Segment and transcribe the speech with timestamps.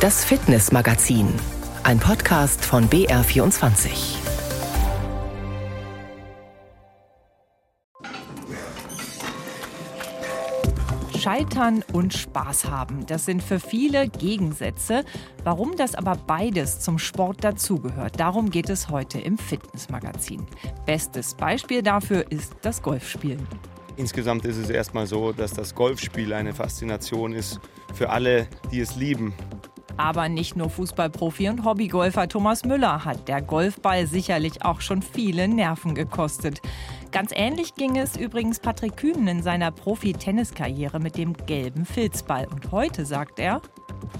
[0.00, 1.28] Das Fitnessmagazin,
[1.82, 4.16] ein Podcast von BR24.
[11.18, 15.04] Scheitern und Spaß haben, das sind für viele Gegensätze.
[15.44, 20.46] Warum das aber beides zum Sport dazugehört, darum geht es heute im Fitnessmagazin.
[20.86, 23.46] Bestes Beispiel dafür ist das Golfspielen.
[23.98, 27.60] Insgesamt ist es erstmal so, dass das Golfspiel eine Faszination ist
[27.92, 29.34] für alle, die es lieben.
[30.00, 35.46] Aber nicht nur Fußballprofi und Hobbygolfer Thomas Müller hat der Golfball sicherlich auch schon viele
[35.46, 36.62] Nerven gekostet.
[37.12, 42.46] Ganz ähnlich ging es übrigens Patrick Kühnen in seiner Profi-Tenniskarriere mit dem gelben Filzball.
[42.50, 43.60] Und heute sagt er,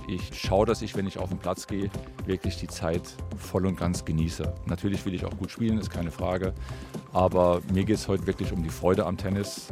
[0.06, 1.89] ich schaue, dass ich, wenn ich auf den Platz gehe,
[2.27, 4.53] wirklich die Zeit voll und ganz genieße.
[4.67, 6.53] Natürlich will ich auch gut spielen, ist keine Frage.
[7.15, 9.69] Aber mir geht es heute wirklich um die Freude am Tennis.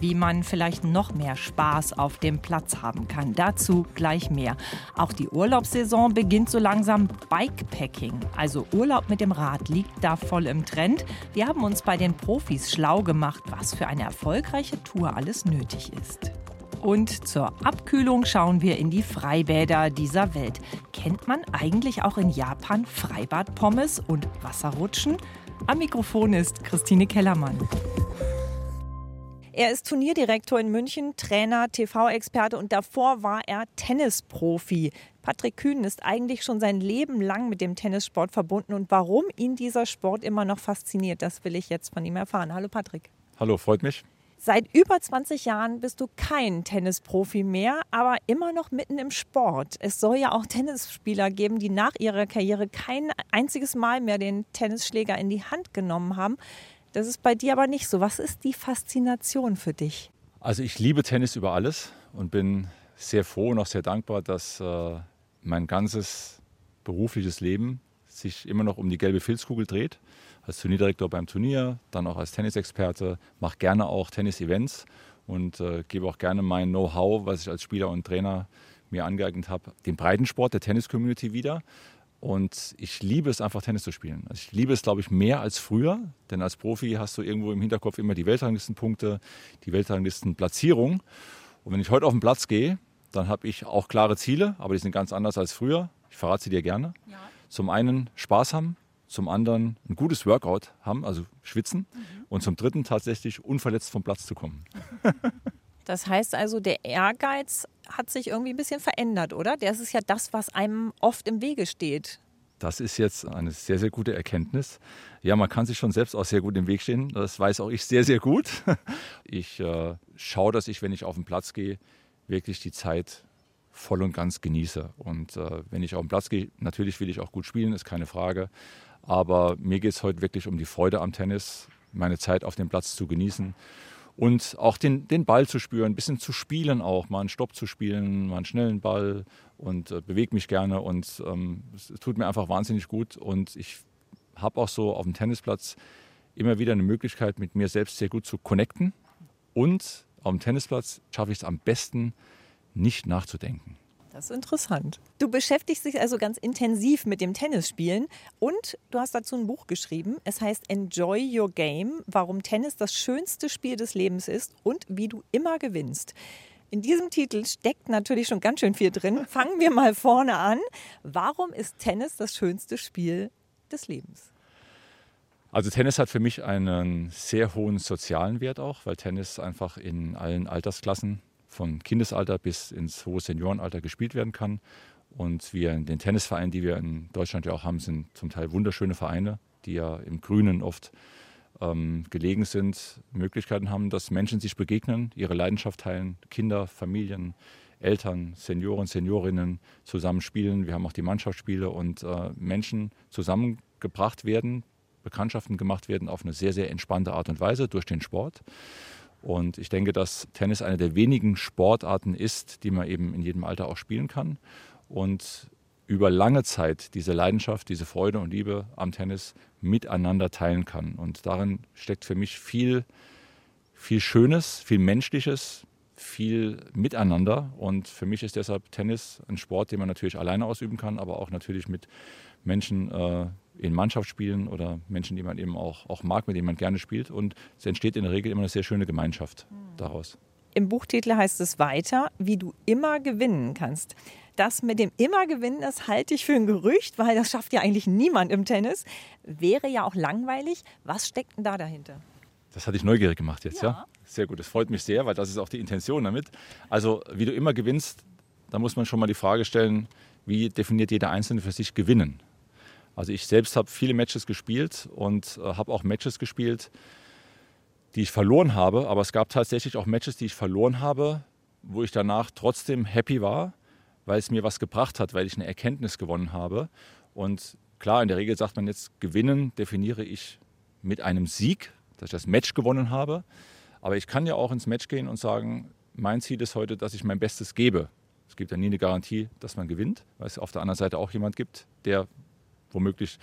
[0.00, 3.34] Wie man vielleicht noch mehr Spaß auf dem Platz haben kann.
[3.34, 4.56] Dazu gleich mehr.
[4.96, 7.08] Auch die Urlaubssaison beginnt so langsam.
[7.28, 11.04] Bikepacking, also Urlaub mit dem Rad, liegt da voll im Trend.
[11.32, 15.92] Wir haben uns bei den Profis schlau gemacht, was für eine erfolgreiche Tour alles nötig
[15.92, 16.32] ist.
[16.80, 20.60] Und zur Abkühlung schauen wir in die Freibäder dieser Welt.
[20.92, 25.16] Kennt man eigentlich auch in Japan Freibadpommes und Wasserrutschen?
[25.66, 27.58] Am Mikrofon ist Christine Kellermann.
[29.58, 34.92] Er ist Turnierdirektor in München, Trainer, TV-Experte und davor war er Tennisprofi.
[35.20, 39.56] Patrick Kühn ist eigentlich schon sein Leben lang mit dem Tennissport verbunden und warum ihn
[39.56, 42.54] dieser Sport immer noch fasziniert, das will ich jetzt von ihm erfahren.
[42.54, 43.10] Hallo Patrick.
[43.40, 44.04] Hallo, freut mich.
[44.40, 49.74] Seit über 20 Jahren bist du kein Tennisprofi mehr, aber immer noch mitten im Sport.
[49.80, 54.44] Es soll ja auch Tennisspieler geben, die nach ihrer Karriere kein einziges Mal mehr den
[54.52, 56.36] Tennisschläger in die Hand genommen haben.
[56.92, 58.00] Das ist bei dir aber nicht so.
[58.00, 60.10] Was ist die Faszination für dich?
[60.40, 64.60] Also ich liebe Tennis über alles und bin sehr froh und auch sehr dankbar, dass
[64.60, 65.00] äh,
[65.42, 66.40] mein ganzes
[66.84, 69.98] berufliches Leben sich immer noch um die gelbe Filzkugel dreht
[70.48, 74.86] als Turnierdirektor beim Turnier, dann auch als Tennisexperte, mache gerne auch Tennis-Events
[75.26, 78.48] und äh, gebe auch gerne mein Know-how, was ich als Spieler und Trainer
[78.90, 81.60] mir angeeignet habe, den Breitensport der Tennis-Community wieder.
[82.20, 84.24] Und ich liebe es einfach, Tennis zu spielen.
[84.28, 86.00] Also ich liebe es, glaube ich, mehr als früher.
[86.30, 89.20] Denn als Profi hast du irgendwo im Hinterkopf immer die Weltranglistenpunkte,
[89.64, 91.02] die Weltranglistenplatzierung.
[91.64, 92.78] Und wenn ich heute auf den Platz gehe,
[93.12, 95.90] dann habe ich auch klare Ziele, aber die sind ganz anders als früher.
[96.10, 96.92] Ich verrate sie dir gerne.
[97.06, 97.18] Ja.
[97.48, 98.76] Zum einen Spaß haben,
[99.06, 102.24] zum anderen ein gutes Workout haben, also schwitzen mhm.
[102.28, 104.64] und zum dritten tatsächlich unverletzt vom Platz zu kommen.
[105.88, 109.56] Das heißt also, der Ehrgeiz hat sich irgendwie ein bisschen verändert, oder?
[109.56, 112.20] Das ist ja das, was einem oft im Wege steht.
[112.58, 114.80] Das ist jetzt eine sehr, sehr gute Erkenntnis.
[115.22, 117.08] Ja, man kann sich schon selbst auch sehr gut im Weg stehen.
[117.10, 118.64] Das weiß auch ich sehr, sehr gut.
[119.30, 121.78] Ich äh, schaue, dass ich, wenn ich auf den Platz gehe,
[122.28, 123.24] wirklich die Zeit
[123.70, 124.90] voll und ganz genieße.
[124.96, 127.84] Und äh, wenn ich auf den Platz gehe, natürlich will ich auch gut spielen, ist
[127.84, 128.48] keine Frage.
[129.02, 132.70] Aber mir geht es heute wirklich um die Freude am Tennis, meine Zeit auf dem
[132.70, 133.54] Platz zu genießen
[134.18, 137.54] und auch den, den Ball zu spüren, ein bisschen zu spielen auch, mal einen Stopp
[137.54, 139.24] zu spielen, mal einen schnellen Ball
[139.58, 143.78] und äh, bewege mich gerne und ähm, es tut mir einfach wahnsinnig gut und ich
[144.34, 145.76] habe auch so auf dem Tennisplatz
[146.34, 148.92] immer wieder eine Möglichkeit, mit mir selbst sehr gut zu connecten
[149.54, 152.12] und auf dem Tennisplatz schaffe ich es am besten,
[152.74, 153.76] nicht nachzudenken.
[154.18, 154.98] Das ist interessant.
[155.20, 158.08] Du beschäftigst dich also ganz intensiv mit dem Tennisspielen
[158.40, 160.16] und du hast dazu ein Buch geschrieben.
[160.24, 165.06] Es heißt Enjoy Your Game, warum Tennis das schönste Spiel des Lebens ist und wie
[165.06, 166.14] du immer gewinnst.
[166.72, 169.24] In diesem Titel steckt natürlich schon ganz schön viel drin.
[169.24, 170.58] Fangen wir mal vorne an.
[171.04, 173.30] Warum ist Tennis das schönste Spiel
[173.70, 174.32] des Lebens?
[175.52, 180.16] Also Tennis hat für mich einen sehr hohen sozialen Wert auch, weil Tennis einfach in
[180.16, 181.22] allen Altersklassen
[181.58, 184.60] von Kindesalter bis ins hohe Seniorenalter gespielt werden kann.
[185.10, 188.52] Und wir in den Tennisvereinen, die wir in Deutschland ja auch haben, sind zum Teil
[188.52, 190.92] wunderschöne Vereine, die ja im Grünen oft
[191.60, 197.34] ähm, gelegen sind, Möglichkeiten haben, dass Menschen sich begegnen, ihre Leidenschaft teilen, Kinder, Familien,
[197.80, 200.64] Eltern, Senioren, Seniorinnen zusammen spielen.
[200.64, 204.62] Wir haben auch die Mannschaftsspiele und äh, Menschen zusammengebracht werden,
[205.02, 208.42] Bekanntschaften gemacht werden auf eine sehr, sehr entspannte Art und Weise durch den Sport.
[209.22, 213.44] Und ich denke, dass Tennis eine der wenigen Sportarten ist, die man eben in jedem
[213.44, 214.38] Alter auch spielen kann.
[214.88, 215.48] Und
[215.86, 220.94] über lange Zeit diese Leidenschaft, diese Freude und Liebe am Tennis miteinander teilen kann.
[220.94, 222.84] Und darin steckt für mich viel,
[223.74, 225.66] viel Schönes, viel Menschliches,
[225.96, 227.52] viel Miteinander.
[227.56, 231.18] Und für mich ist deshalb Tennis ein Sport, den man natürlich alleine ausüben kann, aber
[231.18, 231.88] auch natürlich mit
[232.44, 233.26] Menschen äh,
[233.58, 237.10] in Mannschaftsspielen oder Menschen, die man eben auch, auch mag, mit denen man gerne spielt.
[237.10, 239.46] Und es entsteht in der Regel immer eine sehr schöne Gemeinschaft
[239.76, 240.18] daraus.
[240.54, 243.94] Im Buchtitel heißt es weiter, wie du immer gewinnen kannst.
[244.36, 247.88] das mit dem Immergewinnen, das halte ich für ein Gerücht, weil das schafft ja eigentlich
[247.88, 248.84] niemand im Tennis.
[249.24, 250.62] Wäre ja auch langweilig.
[250.84, 252.00] Was steckt denn da dahinter?
[252.52, 253.70] Das hatte ich neugierig gemacht jetzt, ja.
[253.70, 253.86] ja?
[254.04, 256.26] Sehr gut, das freut mich sehr, weil das ist auch die Intention damit.
[256.70, 258.04] Also, wie du immer gewinnst,
[258.50, 259.88] da muss man schon mal die Frage stellen,
[260.24, 262.22] wie definiert jeder Einzelne für sich Gewinnen?
[262.98, 266.72] Also ich selbst habe viele Matches gespielt und äh, habe auch Matches gespielt,
[267.94, 268.88] die ich verloren habe.
[268.88, 271.22] Aber es gab tatsächlich auch Matches, die ich verloren habe,
[271.62, 273.52] wo ich danach trotzdem happy war,
[274.04, 276.68] weil es mir was gebracht hat, weil ich eine Erkenntnis gewonnen habe.
[277.14, 280.40] Und klar, in der Regel sagt man jetzt, gewinnen definiere ich
[280.82, 283.22] mit einem Sieg, dass ich das Match gewonnen habe.
[283.80, 286.94] Aber ich kann ja auch ins Match gehen und sagen, mein Ziel ist heute, dass
[286.94, 287.90] ich mein Bestes gebe.
[288.28, 290.98] Es gibt ja nie eine Garantie, dass man gewinnt, weil es auf der anderen Seite
[290.98, 292.08] auch jemand gibt, der
[292.72, 293.18] womöglich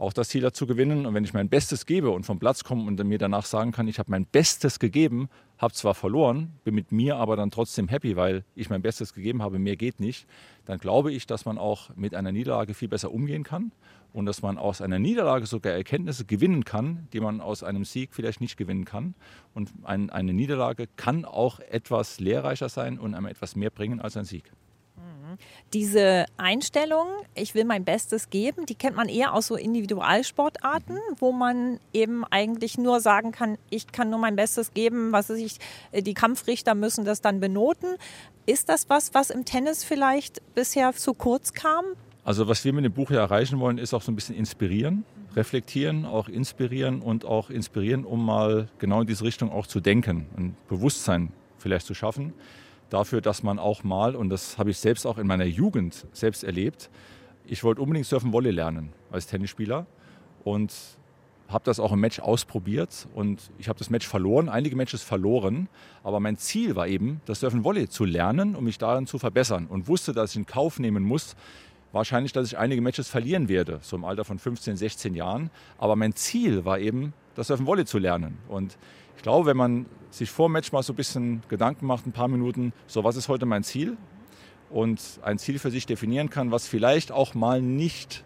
[0.00, 1.04] auch das Ziel dazu gewinnen.
[1.04, 3.86] Und wenn ich mein Bestes gebe und vom Platz komme und mir danach sagen kann,
[3.86, 5.28] ich habe mein Bestes gegeben,
[5.58, 9.42] habe zwar verloren, bin mit mir aber dann trotzdem happy, weil ich mein Bestes gegeben
[9.42, 10.26] habe, mehr geht nicht,
[10.64, 13.72] dann glaube ich, dass man auch mit einer Niederlage viel besser umgehen kann
[14.14, 18.14] und dass man aus einer Niederlage sogar Erkenntnisse gewinnen kann, die man aus einem Sieg
[18.14, 19.14] vielleicht nicht gewinnen kann.
[19.54, 24.16] Und ein, eine Niederlage kann auch etwas lehrreicher sein und einem etwas mehr bringen als
[24.16, 24.50] ein Sieg.
[25.72, 31.32] Diese Einstellung, ich will mein Bestes geben, die kennt man eher aus so Individualsportarten, wo
[31.32, 35.58] man eben eigentlich nur sagen kann, ich kann nur mein Bestes geben, was ich,
[35.92, 37.96] äh, die Kampfrichter müssen das dann benoten.
[38.46, 41.84] Ist das was, was im Tennis vielleicht bisher zu kurz kam?
[42.24, 45.04] Also was wir mit dem Buch ja erreichen wollen, ist auch so ein bisschen inspirieren,
[45.36, 50.26] reflektieren, auch inspirieren und auch inspirieren, um mal genau in diese Richtung auch zu denken,
[50.36, 52.34] ein Bewusstsein vielleicht zu schaffen
[52.90, 56.44] dafür, dass man auch mal, und das habe ich selbst auch in meiner Jugend selbst
[56.44, 56.90] erlebt,
[57.46, 59.86] ich wollte unbedingt Surfen Volley lernen als Tennisspieler
[60.44, 60.72] und
[61.48, 65.68] habe das auch im Match ausprobiert und ich habe das Match verloren, einige Matches verloren,
[66.04, 69.66] aber mein Ziel war eben, das Surfen Volley zu lernen, um mich darin zu verbessern
[69.66, 71.34] und wusste, dass ich in Kauf nehmen muss,
[71.92, 75.96] wahrscheinlich, dass ich einige Matches verlieren werde, so im Alter von 15, 16 Jahren, aber
[75.96, 78.76] mein Ziel war eben, das Surfen Volley zu lernen und
[79.20, 82.12] ich glaube, wenn man sich vor dem Match mal so ein bisschen Gedanken macht, ein
[82.12, 83.98] paar Minuten, so was ist heute mein Ziel
[84.70, 88.24] und ein Ziel für sich definieren kann, was vielleicht auch mal nicht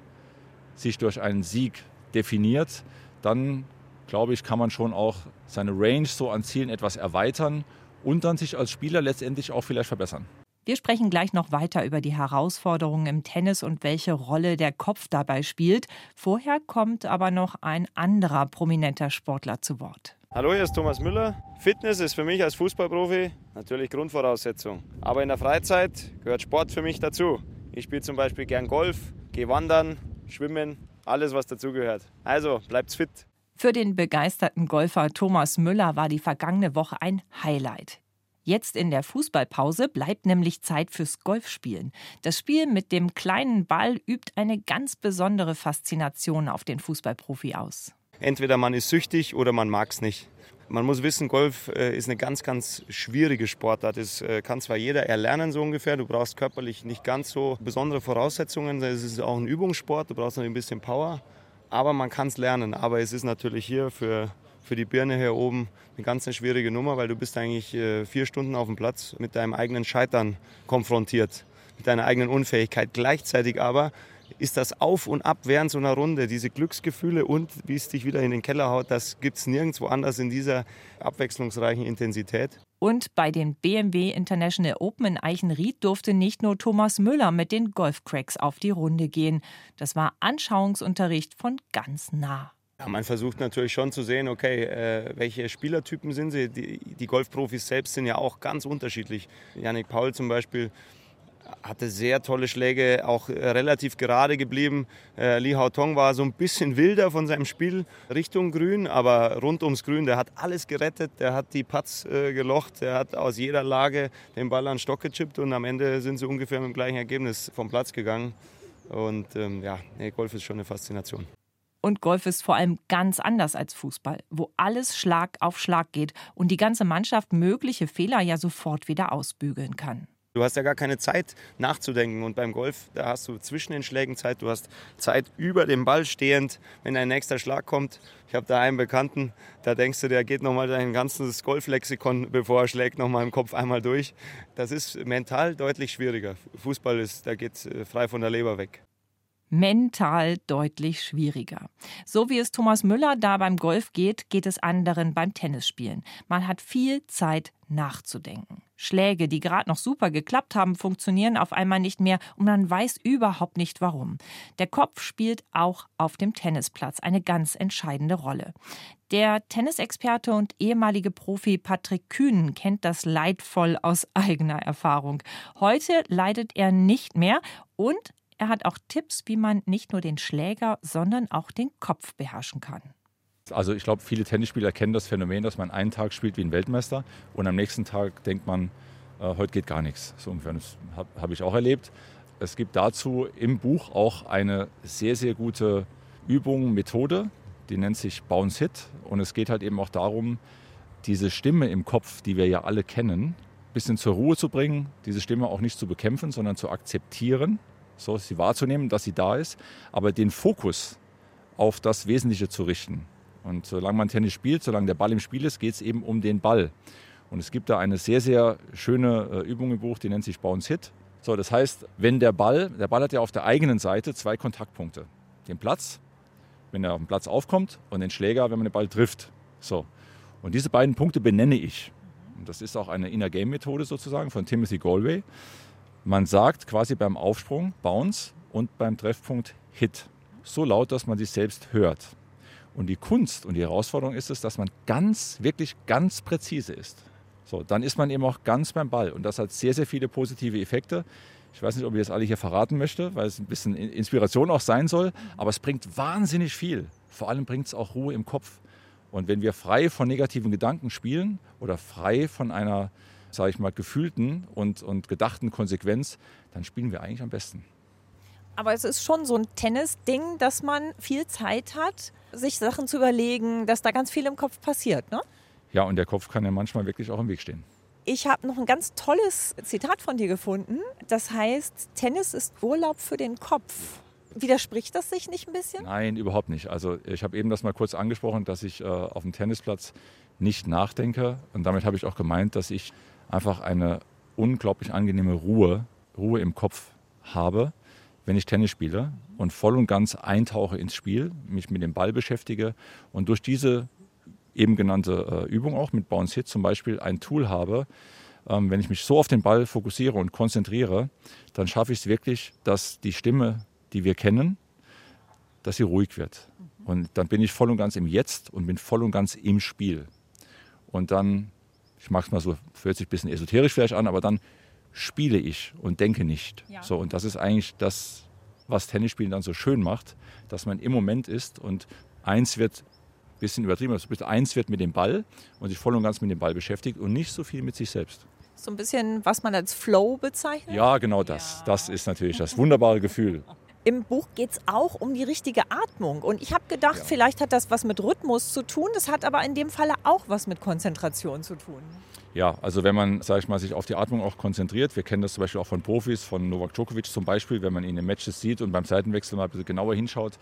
[0.76, 1.82] sich durch einen Sieg
[2.14, 2.84] definiert,
[3.22, 3.64] dann
[4.06, 5.16] glaube ich, kann man schon auch
[5.48, 7.64] seine Range so an Zielen etwas erweitern
[8.04, 10.26] und dann sich als Spieler letztendlich auch vielleicht verbessern.
[10.64, 15.08] Wir sprechen gleich noch weiter über die Herausforderungen im Tennis und welche Rolle der Kopf
[15.08, 15.88] dabei spielt.
[16.14, 20.16] Vorher kommt aber noch ein anderer prominenter Sportler zu Wort.
[20.34, 21.40] Hallo, hier ist Thomas Müller.
[21.60, 24.82] Fitness ist für mich als Fußballprofi natürlich Grundvoraussetzung.
[25.00, 27.38] Aber in der Freizeit gehört Sport für mich dazu.
[27.70, 28.96] Ich spiele zum Beispiel gern Golf,
[29.30, 29.96] gehe wandern,
[30.26, 32.02] schwimmen, alles was dazugehört.
[32.24, 33.28] Also bleibt's fit.
[33.54, 38.00] Für den begeisterten Golfer Thomas Müller war die vergangene Woche ein Highlight.
[38.42, 41.92] Jetzt in der Fußballpause bleibt nämlich Zeit fürs Golfspielen.
[42.22, 47.92] Das Spiel mit dem kleinen Ball übt eine ganz besondere Faszination auf den Fußballprofi aus.
[48.24, 50.30] Entweder man ist süchtig oder man mag es nicht.
[50.70, 53.98] Man muss wissen, Golf äh, ist eine ganz, ganz schwierige Sportart.
[53.98, 55.98] Das äh, kann zwar jeder erlernen, so ungefähr.
[55.98, 58.82] Du brauchst körperlich nicht ganz so besondere Voraussetzungen.
[58.82, 60.08] Es ist auch ein Übungssport.
[60.08, 61.20] Du brauchst ein bisschen Power.
[61.68, 62.72] Aber man kann es lernen.
[62.72, 64.30] Aber es ist natürlich hier für,
[64.62, 65.68] für die Birne hier oben
[65.98, 69.16] eine ganz eine schwierige Nummer, weil du bist eigentlich äh, vier Stunden auf dem Platz
[69.18, 71.44] mit deinem eigenen Scheitern konfrontiert.
[71.76, 72.88] Mit deiner eigenen Unfähigkeit.
[72.94, 73.92] Gleichzeitig aber
[74.38, 78.04] ist das Auf und Ab während so einer Runde, diese Glücksgefühle und wie es dich
[78.04, 80.64] wieder in den Keller haut, das gibt es nirgendwo anders in dieser
[81.00, 82.58] abwechslungsreichen Intensität.
[82.78, 87.70] Und bei den BMW International Open in Eichenried durfte nicht nur Thomas Müller mit den
[87.70, 89.40] Golfcracks auf die Runde gehen.
[89.76, 92.52] Das war Anschauungsunterricht von ganz nah.
[92.78, 96.48] Ja, man versucht natürlich schon zu sehen, okay, äh, welche Spielertypen sind sie.
[96.48, 99.28] Die, die Golfprofis selbst sind ja auch ganz unterschiedlich.
[99.54, 100.70] Yannick Paul zum Beispiel
[101.62, 104.86] hatte sehr tolle Schläge, auch äh, relativ gerade geblieben.
[105.16, 109.62] Äh, Li Haotong war so ein bisschen wilder von seinem Spiel Richtung Grün, aber rund
[109.62, 113.38] ums Grün, der hat alles gerettet, der hat die Putts äh, gelocht, der hat aus
[113.38, 116.68] jeder Lage den Ball an den Stock gechippt und am Ende sind sie ungefähr mit
[116.70, 118.34] dem gleichen Ergebnis vom Platz gegangen.
[118.88, 119.78] Und ähm, ja,
[120.10, 121.26] Golf ist schon eine Faszination.
[121.80, 126.14] Und Golf ist vor allem ganz anders als Fußball, wo alles Schlag auf Schlag geht
[126.34, 130.06] und die ganze Mannschaft mögliche Fehler ja sofort wieder ausbügeln kann.
[130.36, 132.24] Du hast ja gar keine Zeit nachzudenken.
[132.24, 134.42] Und beim Golf, da hast du zwischen den Schlägen Zeit.
[134.42, 138.00] Du hast Zeit über dem Ball stehend, wenn ein nächster Schlag kommt.
[138.26, 142.62] Ich habe da einen Bekannten, da denkst du, der geht nochmal dein ganzes Golflexikon, bevor
[142.62, 144.12] er schlägt, nochmal im Kopf einmal durch.
[144.56, 146.34] Das ist mental deutlich schwieriger.
[146.56, 148.82] Fußball ist, da geht äh, frei von der Leber weg.
[149.54, 151.68] Mental deutlich schwieriger.
[152.04, 156.02] So wie es Thomas Müller da beim Golf geht, geht es anderen beim Tennisspielen.
[156.28, 158.62] Man hat viel Zeit nachzudenken.
[158.76, 162.98] Schläge, die gerade noch super geklappt haben, funktionieren auf einmal nicht mehr und man weiß
[163.02, 164.18] überhaupt nicht warum.
[164.58, 168.52] Der Kopf spielt auch auf dem Tennisplatz eine ganz entscheidende Rolle.
[169.12, 175.22] Der Tennisexperte und ehemalige Profi Patrick Kühn kennt das leidvoll aus eigener Erfahrung.
[175.60, 177.40] Heute leidet er nicht mehr
[177.76, 182.14] und er hat auch Tipps, wie man nicht nur den Schläger, sondern auch den Kopf
[182.14, 182.82] beherrschen kann.
[183.50, 186.50] Also ich glaube, viele Tennisspieler kennen das Phänomen, dass man einen Tag spielt wie ein
[186.50, 188.70] Weltmeister und am nächsten Tag denkt man,
[189.20, 190.14] äh, heute geht gar nichts.
[190.16, 190.54] So ungefähr.
[190.54, 191.92] Das habe hab ich auch erlebt.
[192.40, 195.86] Es gibt dazu im Buch auch eine sehr, sehr gute
[196.26, 197.30] Übung, Methode,
[197.68, 198.88] die nennt sich Bounce Hit.
[199.04, 200.38] Und es geht halt eben auch darum,
[201.06, 204.86] diese Stimme im Kopf, die wir ja alle kennen, ein bisschen zur Ruhe zu bringen,
[205.04, 207.58] diese Stimme auch nicht zu bekämpfen, sondern zu akzeptieren,
[207.96, 209.58] so sie wahrzunehmen, dass sie da ist,
[209.92, 210.98] aber den Fokus
[211.56, 213.06] auf das Wesentliche zu richten.
[213.44, 216.20] Und solange man Tennis spielt, solange der Ball im Spiel ist, geht es eben um
[216.20, 216.70] den Ball.
[217.30, 220.38] Und es gibt da eine sehr, sehr schöne äh, Übung im Buch, die nennt sich
[220.40, 220.92] Bounce Hit.
[221.20, 224.36] So, das heißt, wenn der Ball, der Ball hat ja auf der eigenen Seite zwei
[224.36, 225.06] Kontaktpunkte.
[225.48, 226.00] Den Platz,
[226.70, 229.30] wenn er auf dem Platz aufkommt, und den Schläger, wenn man den Ball trifft.
[229.60, 229.86] So.
[230.42, 231.92] Und diese beiden Punkte benenne ich.
[232.38, 235.22] Und das ist auch eine Inner Game Methode sozusagen von Timothy Galway.
[236.04, 240.06] Man sagt quasi beim Aufsprung Bounce und beim Treffpunkt Hit.
[240.42, 242.06] So laut, dass man sich selbst hört.
[242.74, 247.02] Und die Kunst und die Herausforderung ist es, dass man ganz, wirklich ganz präzise ist.
[247.46, 249.10] So, dann ist man eben auch ganz beim Ball.
[249.10, 251.04] Und das hat sehr, sehr viele positive Effekte.
[251.54, 254.50] Ich weiß nicht, ob ich das alle hier verraten möchte, weil es ein bisschen Inspiration
[254.50, 255.12] auch sein soll.
[255.36, 256.86] Aber es bringt wahnsinnig viel.
[257.08, 258.58] Vor allem bringt es auch Ruhe im Kopf.
[259.10, 262.90] Und wenn wir frei von negativen Gedanken spielen oder frei von einer,
[263.34, 266.18] sage ich mal, gefühlten und, und gedachten Konsequenz,
[266.52, 267.64] dann spielen wir eigentlich am besten.
[268.56, 272.98] Aber es ist schon so ein Tennis-Ding, dass man viel Zeit hat, sich Sachen zu
[272.98, 275.20] überlegen, dass da ganz viel im Kopf passiert, ne?
[275.72, 277.64] Ja, und der Kopf kann ja manchmal wirklich auch im Weg stehen.
[278.04, 280.78] Ich habe noch ein ganz tolles Zitat von dir gefunden.
[281.08, 283.98] Das heißt, Tennis ist Urlaub für den Kopf.
[284.36, 285.84] Widerspricht das sich nicht ein bisschen?
[285.84, 286.68] Nein, überhaupt nicht.
[286.68, 289.94] Also ich habe eben das mal kurz angesprochen, dass ich äh, auf dem Tennisplatz
[290.38, 291.38] nicht nachdenke.
[291.54, 292.92] Und damit habe ich auch gemeint, dass ich
[293.28, 294.00] einfach eine
[294.36, 297.72] unglaublich angenehme Ruhe, Ruhe im Kopf habe
[298.26, 302.12] wenn ich Tennis spiele und voll und ganz eintauche ins Spiel, mich mit dem Ball
[302.12, 302.74] beschäftige
[303.12, 303.88] und durch diese
[304.54, 307.86] eben genannte äh, Übung auch mit Bounce Hit zum Beispiel ein Tool habe,
[308.48, 311.10] ähm, wenn ich mich so auf den Ball fokussiere und konzentriere,
[311.52, 314.56] dann schaffe ich es wirklich, dass die Stimme, die wir kennen,
[315.62, 316.48] dass sie ruhig wird.
[316.58, 316.86] Mhm.
[316.86, 319.60] Und dann bin ich voll und ganz im Jetzt und bin voll und ganz im
[319.60, 320.06] Spiel.
[320.86, 321.50] Und dann,
[322.04, 324.38] ich mag es mal so, hört sich ein bisschen esoterisch vielleicht an, aber dann
[324.92, 326.62] spiele ich und denke nicht.
[326.68, 326.82] Ja.
[326.82, 328.24] So, und das ist eigentlich das,
[328.68, 330.14] was Tennisspielen dann so schön macht,
[330.48, 331.86] dass man im Moment ist und
[332.22, 332.84] eins wird,
[333.36, 335.24] ein bisschen übertrieben, also eins wird mit dem Ball
[335.60, 337.88] und sich voll und ganz mit dem Ball beschäftigt und nicht so viel mit sich
[337.88, 338.26] selbst.
[338.54, 340.76] So ein bisschen, was man als Flow bezeichnet?
[340.76, 341.60] Ja, genau das.
[341.60, 341.64] Ja.
[341.64, 343.42] Das ist natürlich das wunderbare Gefühl.
[343.86, 346.22] Im Buch geht es auch um die richtige Atmung.
[346.22, 347.04] Und ich habe gedacht, ja.
[347.04, 348.88] vielleicht hat das was mit Rhythmus zu tun.
[348.94, 351.82] Das hat aber in dem Falle auch was mit Konzentration zu tun.
[352.32, 355.20] Ja, also wenn man, sage ich mal, sich auf die Atmung auch konzentriert, wir kennen
[355.20, 358.06] das zum Beispiel auch von Profis, von Novak Djokovic zum Beispiel, wenn man ihn in
[358.06, 360.32] Matches sieht und beim Seitenwechsel mal ein bisschen genauer hinschaut,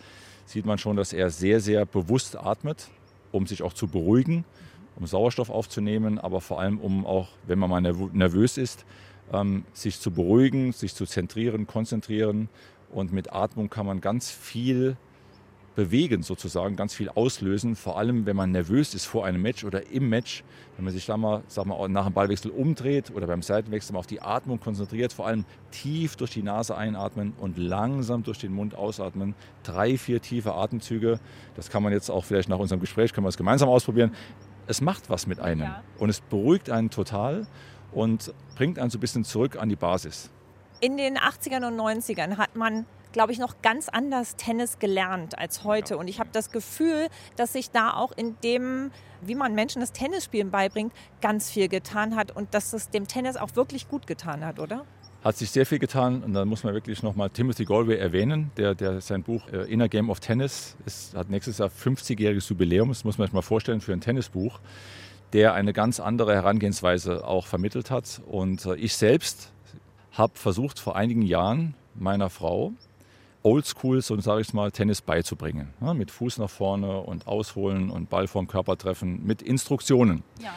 [0.46, 2.88] sieht man schon, dass er sehr, sehr bewusst atmet,
[3.32, 4.44] um sich auch zu beruhigen,
[4.96, 8.87] um Sauerstoff aufzunehmen, aber vor allem um auch, wenn man mal nervös ist,
[9.32, 12.49] ähm, sich zu beruhigen, sich zu zentrieren, konzentrieren
[12.92, 14.96] und mit Atmung kann man ganz viel
[15.75, 17.76] bewegen sozusagen, ganz viel auslösen.
[17.76, 20.44] Vor allem, wenn man nervös ist vor einem Match oder im Match,
[20.76, 24.00] wenn man sich da mal, sag mal nach dem Ballwechsel umdreht oder beim Seitenwechsel mal
[24.00, 28.52] auf die Atmung konzentriert, vor allem tief durch die Nase einatmen und langsam durch den
[28.52, 29.34] Mund ausatmen.
[29.62, 31.20] Drei, vier tiefe Atemzüge.
[31.54, 34.12] Das kann man jetzt auch vielleicht nach unserem Gespräch, können wir es gemeinsam ausprobieren.
[34.66, 35.82] Es macht was mit einem ja.
[35.99, 37.46] und es beruhigt einen total
[37.92, 40.30] und bringt einen so ein bisschen zurück an die Basis
[40.82, 45.64] in den 80ern und 90ern hat man glaube ich, noch ganz anders Tennis gelernt als
[45.64, 45.98] heute.
[45.98, 49.92] Und ich habe das Gefühl, dass sich da auch in dem, wie man Menschen das
[49.92, 54.44] Tennisspielen beibringt, ganz viel getan hat und dass es dem Tennis auch wirklich gut getan
[54.44, 54.86] hat, oder?
[55.22, 58.74] Hat sich sehr viel getan und da muss man wirklich nochmal Timothy Galway erwähnen, der,
[58.74, 63.04] der sein Buch äh, Inner Game of Tennis ist, hat nächstes Jahr 50-jähriges Jubiläum, das
[63.04, 64.58] muss man sich mal vorstellen für ein Tennisbuch,
[65.34, 68.20] der eine ganz andere Herangehensweise auch vermittelt hat.
[68.26, 69.51] Und äh, ich selbst
[70.12, 72.73] habe versucht vor einigen Jahren meiner Frau
[73.42, 75.71] oldschool, so sage ich mal, Tennis beizubringen.
[75.81, 80.23] Ja, mit Fuß nach vorne und ausholen und Ball vorm Körper treffen, mit Instruktionen.
[80.40, 80.52] Ja.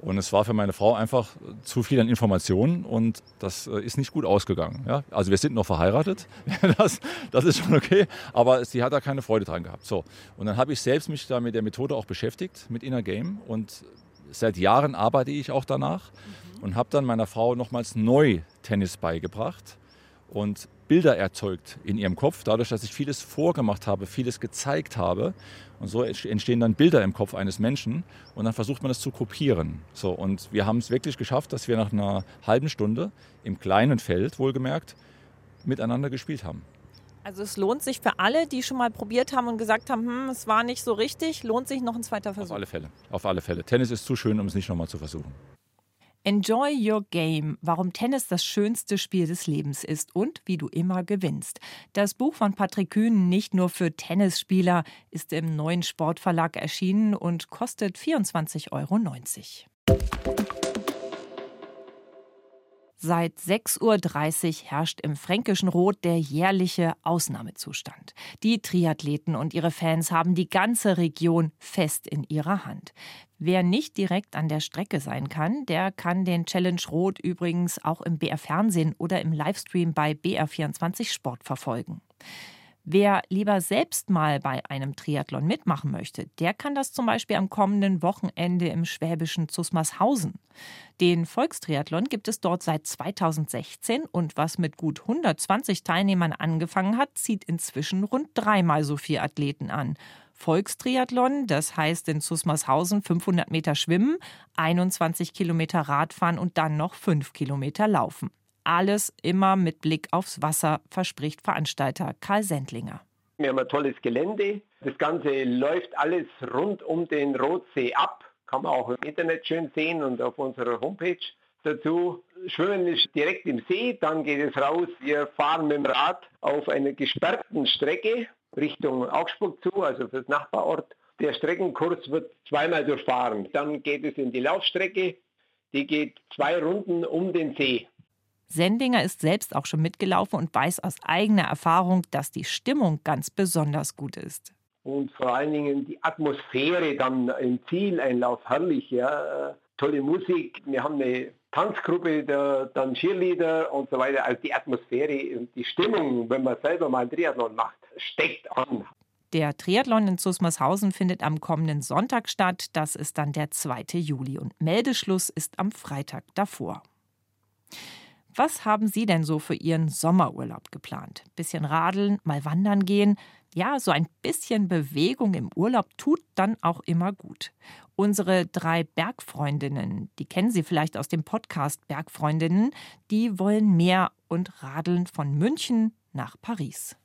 [0.00, 1.28] Und es war für meine Frau einfach
[1.62, 4.84] zu viel an Informationen und das äh, ist nicht gut ausgegangen.
[4.88, 5.04] Ja?
[5.12, 6.26] Also wir sind noch verheiratet,
[6.76, 6.98] das,
[7.30, 9.86] das ist schon okay, aber sie hat da keine Freude dran gehabt.
[9.86, 10.04] So.
[10.36, 13.38] Und dann habe ich selbst mich da mit der Methode auch beschäftigt, mit Inner Game
[13.46, 13.84] und
[14.32, 16.10] seit Jahren arbeite ich auch danach
[16.56, 16.64] mhm.
[16.64, 19.76] und habe dann meiner Frau nochmals neu Tennis beigebracht
[20.28, 25.34] und Bilder erzeugt in ihrem Kopf, dadurch, dass ich vieles vorgemacht habe, vieles gezeigt habe.
[25.80, 28.04] Und so entstehen dann Bilder im Kopf eines Menschen
[28.34, 29.80] und dann versucht man das zu kopieren.
[29.94, 33.10] So, und wir haben es wirklich geschafft, dass wir nach einer halben Stunde
[33.42, 34.94] im kleinen Feld, wohlgemerkt,
[35.64, 36.62] miteinander gespielt haben.
[37.24, 40.28] Also es lohnt sich für alle, die schon mal probiert haben und gesagt haben, hm,
[40.28, 42.50] es war nicht so richtig, lohnt sich noch ein zweiter Versuch.
[42.50, 43.64] Auf alle Fälle, auf alle Fälle.
[43.64, 45.32] Tennis ist zu schön, um es nicht nochmal zu versuchen.
[46.24, 51.02] Enjoy Your Game, warum Tennis das schönste Spiel des Lebens ist und wie du immer
[51.02, 51.58] gewinnst.
[51.94, 57.50] Das Buch von Patrick Kühn, nicht nur für Tennisspieler, ist im neuen Sportverlag erschienen und
[57.50, 59.00] kostet 24,90 Euro.
[63.04, 68.14] Seit 6.30 Uhr herrscht im Fränkischen Rot der jährliche Ausnahmezustand.
[68.44, 72.92] Die Triathleten und ihre Fans haben die ganze Region fest in ihrer Hand.
[73.44, 78.00] Wer nicht direkt an der Strecke sein kann, der kann den Challenge Rot übrigens auch
[78.00, 82.02] im BR Fernsehen oder im Livestream bei BR24 Sport verfolgen.
[82.84, 87.50] Wer lieber selbst mal bei einem Triathlon mitmachen möchte, der kann das zum Beispiel am
[87.50, 90.34] kommenden Wochenende im schwäbischen Zusmarshausen.
[91.00, 97.18] Den Volkstriathlon gibt es dort seit 2016 und was mit gut 120 Teilnehmern angefangen hat,
[97.18, 99.96] zieht inzwischen rund dreimal so viele Athleten an.
[100.42, 104.18] Volkstriathlon, das heißt in Zusmarshausen 500 Meter schwimmen,
[104.56, 108.30] 21 Kilometer Radfahren und dann noch 5 Kilometer laufen.
[108.64, 113.00] Alles immer mit Blick aufs Wasser, verspricht Veranstalter Karl Sendlinger.
[113.38, 114.62] Wir haben ein tolles Gelände.
[114.80, 118.24] Das Ganze läuft alles rund um den Rotsee ab.
[118.46, 121.18] Kann man auch im Internet schön sehen und auf unserer Homepage
[121.62, 122.24] dazu.
[122.48, 124.88] Schwimmen ist direkt im See, dann geht es raus.
[125.00, 130.94] Wir fahren mit dem Rad auf einer gesperrten Strecke Richtung Augsburg zu, also fürs Nachbarort.
[131.20, 133.48] Der Streckenkurs wird zweimal durchfahren.
[133.52, 135.16] Dann geht es in die Laufstrecke.
[135.72, 137.86] Die geht zwei Runden um den See.
[138.48, 143.30] Sendinger ist selbst auch schon mitgelaufen und weiß aus eigener Erfahrung, dass die Stimmung ganz
[143.30, 144.52] besonders gut ist.
[144.82, 148.90] Und vor allen Dingen die Atmosphäre dann im Zieleinlauf herrlich.
[148.90, 149.56] Ja.
[149.78, 150.60] Tolle Musik.
[150.66, 154.24] Wir haben eine Tanzgruppe, der, dann Cheerleader und so weiter.
[154.24, 158.84] Also die Atmosphäre und die Stimmung, wenn man selber mal einen Triathlon macht, steckt an.
[159.32, 162.66] Der Triathlon in Zusmarshausen findet am kommenden Sonntag statt.
[162.74, 163.84] Das ist dann der 2.
[163.98, 166.82] Juli und Meldeschluss ist am Freitag davor.
[168.34, 171.24] Was haben Sie denn so für Ihren Sommerurlaub geplant?
[171.36, 173.16] Bisschen radeln, mal wandern gehen?
[173.54, 177.52] Ja, so ein bisschen Bewegung im Urlaub tut dann auch immer gut.
[177.96, 182.70] Unsere drei Bergfreundinnen, die kennen Sie vielleicht aus dem Podcast Bergfreundinnen,
[183.10, 186.96] die wollen mehr und radeln von München nach Paris.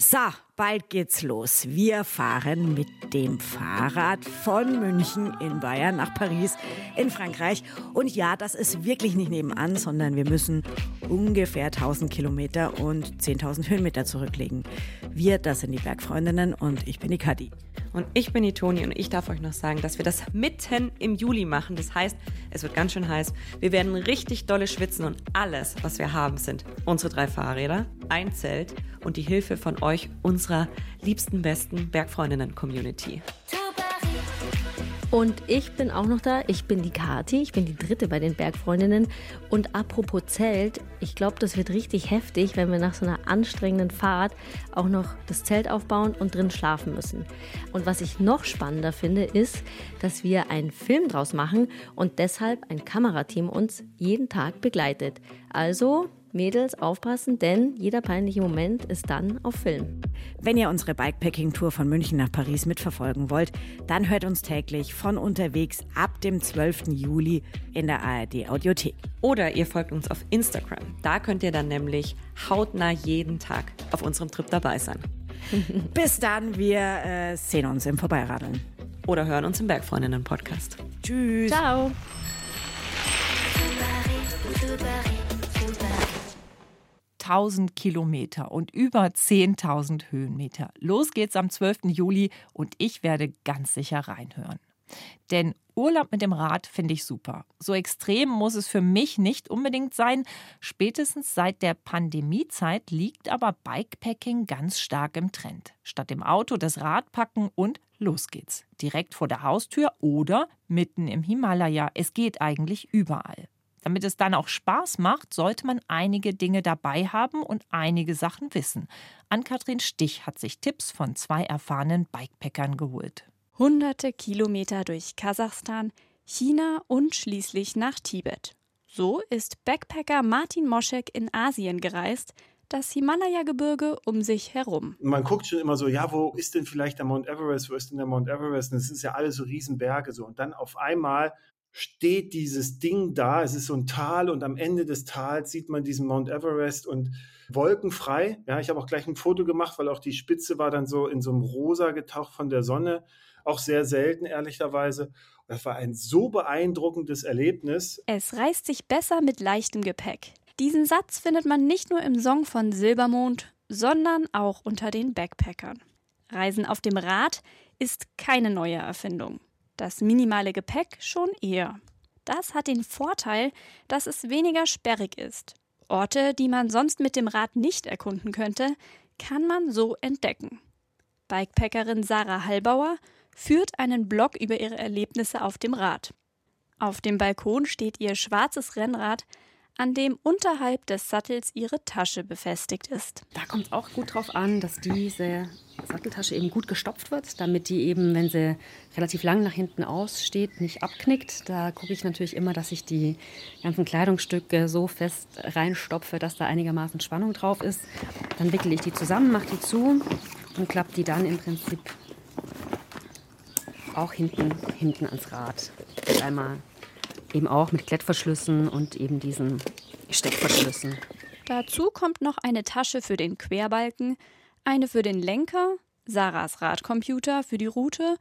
[0.00, 0.16] So,
[0.54, 1.66] bald geht's los.
[1.66, 6.54] Wir fahren mit dem Fahrrad von München in Bayern nach Paris
[6.96, 7.64] in Frankreich.
[7.94, 10.62] Und ja, das ist wirklich nicht nebenan, sondern wir müssen
[11.08, 14.62] ungefähr 1000 Kilometer und 10.000 Höhenmeter zurücklegen.
[15.10, 17.50] Wir, das sind die Bergfreundinnen und ich bin die Kadi.
[17.92, 20.92] Und ich bin die Toni und ich darf euch noch sagen, dass wir das mitten
[20.98, 21.76] im Juli machen.
[21.76, 22.16] Das heißt,
[22.50, 23.32] es wird ganz schön heiß.
[23.60, 28.32] Wir werden richtig dolle schwitzen und alles, was wir haben, sind unsere drei Fahrräder, ein
[28.32, 28.74] Zelt
[29.04, 30.68] und die Hilfe von euch, unserer
[31.02, 33.22] liebsten, besten Bergfreundinnen-Community.
[35.10, 36.42] Und ich bin auch noch da.
[36.48, 37.40] Ich bin die Kati.
[37.40, 39.08] Ich bin die dritte bei den Bergfreundinnen.
[39.48, 43.90] Und apropos Zelt, ich glaube, das wird richtig heftig, wenn wir nach so einer anstrengenden
[43.90, 44.34] Fahrt
[44.72, 47.24] auch noch das Zelt aufbauen und drin schlafen müssen.
[47.72, 49.62] Und was ich noch spannender finde, ist,
[50.00, 55.22] dass wir einen Film draus machen und deshalb ein Kamerateam uns jeden Tag begleitet.
[55.50, 60.00] Also Mädels aufpassen, denn jeder peinliche Moment ist dann auf Film.
[60.40, 63.52] Wenn ihr unsere Bikepacking-Tour von München nach Paris mitverfolgen wollt,
[63.86, 66.88] dann hört uns täglich von unterwegs ab dem 12.
[66.88, 67.42] Juli
[67.74, 68.94] in der ARD Audiothek.
[69.20, 70.96] Oder ihr folgt uns auf Instagram.
[71.02, 72.16] Da könnt ihr dann nämlich
[72.48, 74.98] hautnah jeden Tag auf unserem Trip dabei sein.
[75.94, 78.60] Bis dann, wir äh, sehen uns im Vorbeiradeln.
[79.06, 80.76] Oder hören uns im Bergfreundinnen-Podcast.
[81.02, 81.50] Tschüss.
[81.50, 81.90] Ciao.
[87.28, 90.70] 1000 Kilometer und über 10.000 Höhenmeter.
[90.78, 91.78] Los geht's am 12.
[91.84, 94.58] Juli und ich werde ganz sicher reinhören.
[95.30, 97.44] Denn Urlaub mit dem Rad finde ich super.
[97.58, 100.24] So extrem muss es für mich nicht unbedingt sein.
[100.60, 105.74] Spätestens seit der Pandemiezeit liegt aber Bikepacking ganz stark im Trend.
[105.82, 108.64] Statt im Auto das Rad packen und Los geht's.
[108.80, 111.90] Direkt vor der Haustür oder mitten im Himalaya.
[111.94, 113.48] Es geht eigentlich überall.
[113.82, 118.52] Damit es dann auch Spaß macht, sollte man einige Dinge dabei haben und einige Sachen
[118.54, 118.88] wissen.
[119.28, 123.24] Ann-Kathrin Stich hat sich Tipps von zwei erfahrenen Bikepackern geholt.
[123.58, 125.92] Hunderte Kilometer durch Kasachstan,
[126.24, 128.54] China und schließlich nach Tibet.
[128.86, 132.34] So ist Backpacker Martin Moschek in Asien gereist,
[132.68, 134.96] das Himalaya-Gebirge um sich herum.
[135.00, 137.90] Man guckt schon immer so, ja, wo ist denn vielleicht der Mount Everest, wo ist
[137.90, 138.72] denn der Mount Everest?
[138.72, 140.26] Und es ist ja alles so Riesenberge so.
[140.26, 141.32] Und dann auf einmal
[141.70, 145.68] steht dieses Ding da, es ist so ein Tal und am Ende des Tals sieht
[145.68, 147.10] man diesen Mount Everest und
[147.48, 148.38] wolkenfrei.
[148.46, 151.06] Ja, ich habe auch gleich ein Foto gemacht, weil auch die Spitze war dann so
[151.06, 153.04] in so einem rosa getaucht von der Sonne.
[153.44, 155.12] Auch sehr selten, ehrlicherweise.
[155.46, 158.02] Das war ein so beeindruckendes Erlebnis.
[158.06, 160.34] Es reißt sich besser mit leichtem Gepäck.
[160.60, 165.78] Diesen Satz findet man nicht nur im Song von Silbermond, sondern auch unter den Backpackern.
[166.30, 167.42] Reisen auf dem Rad
[167.78, 169.40] ist keine neue Erfindung.
[169.78, 171.80] Das minimale Gepäck schon eher.
[172.24, 173.52] Das hat den Vorteil,
[173.86, 175.54] dass es weniger sperrig ist.
[175.88, 178.74] Orte, die man sonst mit dem Rad nicht erkunden könnte,
[179.18, 180.60] kann man so entdecken.
[181.28, 182.96] Bikepackerin Sarah Hallbauer
[183.34, 186.12] führt einen Blog über ihre Erlebnisse auf dem Rad.
[186.80, 189.26] Auf dem Balkon steht ihr schwarzes Rennrad,
[189.78, 193.22] an dem unterhalb des Sattels ihre Tasche befestigt ist.
[193.32, 195.48] Da kommt es auch gut drauf an, dass diese
[195.86, 198.56] Satteltasche eben gut gestopft wird, damit die eben, wenn sie
[198.96, 201.48] relativ lang nach hinten aussteht, nicht abknickt.
[201.48, 203.16] Da gucke ich natürlich immer, dass ich die
[203.62, 207.80] ganzen Kleidungsstücke so fest reinstopfe, dass da einigermaßen Spannung drauf ist.
[208.38, 210.02] Dann wickele ich die zusammen, mache die zu
[210.56, 211.78] und klappe die dann im Prinzip
[213.94, 215.70] auch hinten, hinten ans Rad.
[216.22, 216.58] Einmal
[217.34, 219.60] eben auch mit Klettverschlüssen und eben diesen
[220.10, 220.96] Steckverschlüssen.
[221.46, 224.16] Dazu kommt noch eine Tasche für den Querbalken,
[224.64, 228.16] eine für den Lenker, Sarahs Radcomputer für die Route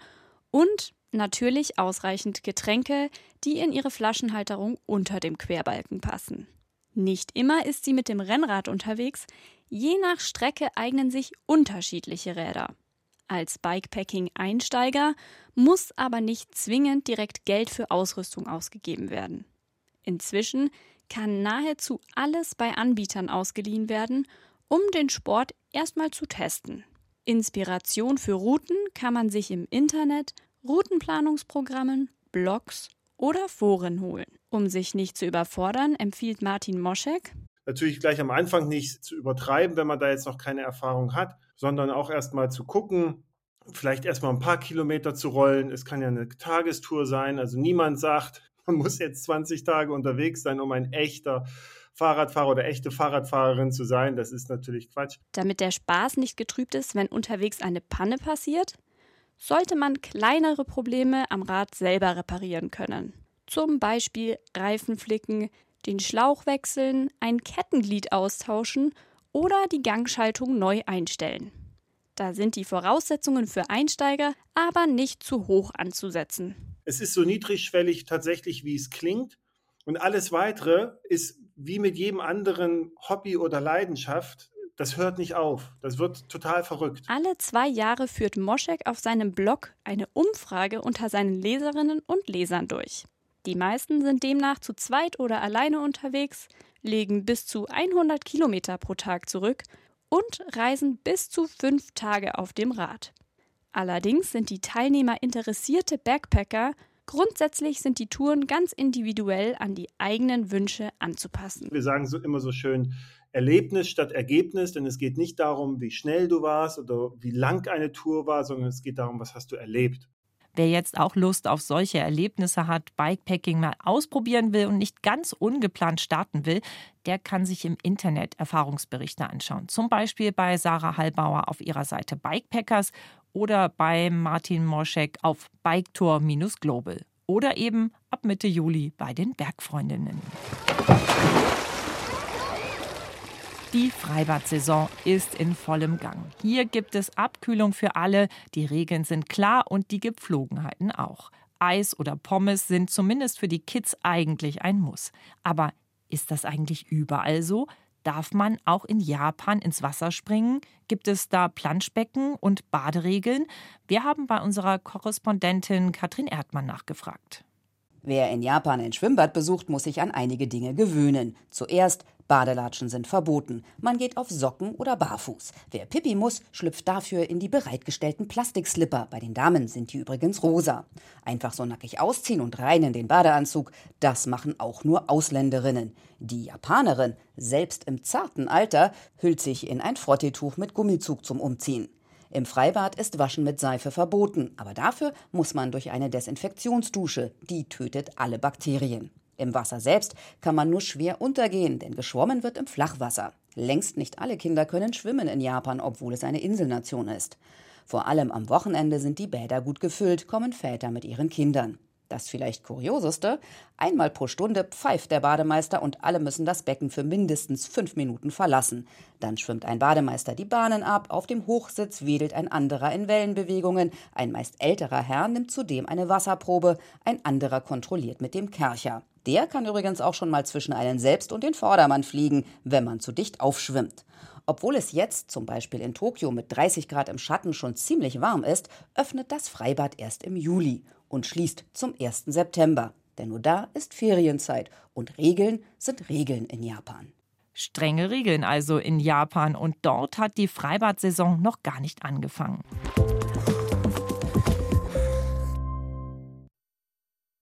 [0.52, 3.10] und natürlich ausreichend Getränke,
[3.44, 6.48] die in ihre Flaschenhalterung unter dem Querbalken passen.
[6.94, 9.26] Nicht immer ist sie mit dem Rennrad unterwegs,
[9.70, 12.76] je nach Strecke eignen sich unterschiedliche Räder.
[13.28, 15.14] Als Bikepacking-Einsteiger
[15.56, 19.46] muss aber nicht zwingend direkt Geld für Ausrüstung ausgegeben werden.
[20.04, 20.70] Inzwischen
[21.10, 24.28] kann nahezu alles bei Anbietern ausgeliehen werden,
[24.68, 26.84] um den Sport erstmal zu testen.
[27.26, 30.34] Inspiration für Routen kann man sich im Internet,
[30.66, 34.26] Routenplanungsprogrammen, Blogs oder Foren holen.
[34.50, 37.34] Um sich nicht zu überfordern, empfiehlt Martin Moschek,
[37.68, 41.38] natürlich gleich am Anfang nicht zu übertreiben, wenn man da jetzt noch keine Erfahrung hat,
[41.58, 43.26] sondern auch erstmal zu gucken,
[43.74, 45.72] vielleicht erstmal ein paar Kilometer zu rollen.
[45.72, 47.40] Es kann ja eine Tagestour sein.
[47.40, 51.46] Also niemand sagt, man muss jetzt 20 Tage unterwegs sein, um ein echter
[51.94, 54.16] Fahrradfahrer oder echte Fahrradfahrerin zu sein.
[54.16, 55.18] Das ist natürlich Quatsch.
[55.32, 58.76] Damit der Spaß nicht getrübt ist, wenn unterwegs eine Panne passiert,
[59.38, 63.14] sollte man kleinere Probleme am Rad selber reparieren können.
[63.48, 65.50] Zum Beispiel Reifen flicken,
[65.86, 68.94] den Schlauch wechseln, ein Kettenglied austauschen
[69.32, 71.52] oder die Gangschaltung neu einstellen.
[72.16, 76.56] Da sind die Voraussetzungen für Einsteiger aber nicht zu hoch anzusetzen.
[76.84, 79.38] Es ist so niedrigschwellig tatsächlich, wie es klingt.
[79.86, 84.50] Und alles Weitere ist wie mit jedem anderen Hobby oder Leidenschaft.
[84.78, 85.72] Das hört nicht auf.
[85.82, 87.04] Das wird total verrückt.
[87.08, 92.68] Alle zwei Jahre führt Moschek auf seinem Blog eine Umfrage unter seinen Leserinnen und Lesern
[92.68, 93.06] durch.
[93.46, 96.48] Die meisten sind demnach zu zweit oder alleine unterwegs,
[96.82, 99.64] legen bis zu 100 Kilometer pro Tag zurück
[100.10, 103.14] und reisen bis zu fünf Tage auf dem Rad.
[103.72, 106.72] Allerdings sind die Teilnehmer interessierte Backpacker,
[107.06, 111.70] grundsätzlich sind die Touren ganz individuell an die eigenen Wünsche anzupassen.
[111.72, 112.94] Wir sagen so immer so schön,
[113.32, 117.68] Erlebnis statt Ergebnis, denn es geht nicht darum, wie schnell du warst oder wie lang
[117.68, 120.10] eine Tour war, sondern es geht darum, was hast du erlebt.
[120.58, 125.32] Wer jetzt auch Lust auf solche Erlebnisse hat, Bikepacking mal ausprobieren will und nicht ganz
[125.32, 126.62] ungeplant starten will,
[127.06, 129.68] der kann sich im Internet Erfahrungsberichte anschauen.
[129.68, 132.92] Zum Beispiel bei Sarah Hallbauer auf ihrer Seite Bikepackers
[133.34, 137.02] oder bei Martin Morschek auf Biketour-Global.
[137.28, 140.20] Oder eben ab Mitte Juli bei den Bergfreundinnen.
[143.78, 146.18] Die Freibad-Saison ist in vollem Gang.
[146.42, 151.32] Hier gibt es Abkühlung für alle, die Regeln sind klar und die Gepflogenheiten auch.
[151.60, 155.12] Eis oder Pommes sind zumindest für die Kids eigentlich ein Muss.
[155.44, 155.74] Aber
[156.10, 157.68] ist das eigentlich überall so?
[158.02, 160.60] Darf man auch in Japan ins Wasser springen?
[160.88, 163.46] Gibt es da Planschbecken und Baderegeln?
[163.88, 167.44] Wir haben bei unserer Korrespondentin Katrin Erdmann nachgefragt.
[168.02, 171.36] Wer in Japan ein Schwimmbad besucht, muss sich an einige Dinge gewöhnen.
[171.52, 173.64] Zuerst Badelatschen sind verboten.
[173.80, 175.52] Man geht auf Socken oder barfuß.
[175.72, 179.08] Wer Pipi muss, schlüpft dafür in die bereitgestellten Plastikslipper.
[179.10, 180.86] Bei den Damen sind die übrigens rosa.
[181.24, 185.96] Einfach so nackig ausziehen und rein in den Badeanzug, das machen auch nur Ausländerinnen.
[186.20, 191.90] Die Japanerin, selbst im zarten Alter, hüllt sich in ein Frotteetuch mit Gummizug zum Umziehen.
[192.30, 197.32] Im Freibad ist Waschen mit Seife verboten, aber dafür muss man durch eine Desinfektionsdusche.
[197.50, 199.12] Die tötet alle Bakterien.
[199.38, 203.34] Im Wasser selbst kann man nur schwer untergehen, denn geschwommen wird im Flachwasser.
[203.56, 207.38] Längst nicht alle Kinder können schwimmen in Japan, obwohl es eine Inselnation ist.
[207.86, 211.80] Vor allem am Wochenende sind die Bäder gut gefüllt, kommen Väter mit ihren Kindern.
[212.10, 213.40] Das vielleicht kurioseste,
[213.76, 218.32] einmal pro Stunde pfeift der Bademeister und alle müssen das Becken für mindestens fünf Minuten
[218.32, 218.88] verlassen.
[219.20, 223.92] Dann schwimmt ein Bademeister die Bahnen ab, auf dem Hochsitz wedelt ein anderer in Wellenbewegungen,
[224.16, 229.02] ein meist älterer Herr nimmt zudem eine Wasserprobe, ein anderer kontrolliert mit dem Kercher.
[229.26, 233.02] Der kann übrigens auch schon mal zwischen einen selbst und den Vordermann fliegen, wenn man
[233.02, 234.06] zu dicht aufschwimmt.
[234.46, 238.46] Obwohl es jetzt, zum Beispiel in Tokio mit 30 Grad im Schatten, schon ziemlich warm
[238.46, 242.24] ist, öffnet das Freibad erst im Juli und schließt zum 1.
[242.28, 242.94] September.
[243.18, 247.12] Denn nur da ist Ferienzeit und Regeln sind Regeln in Japan.
[247.54, 252.62] Strenge Regeln also in Japan und dort hat die Freibadsaison noch gar nicht angefangen.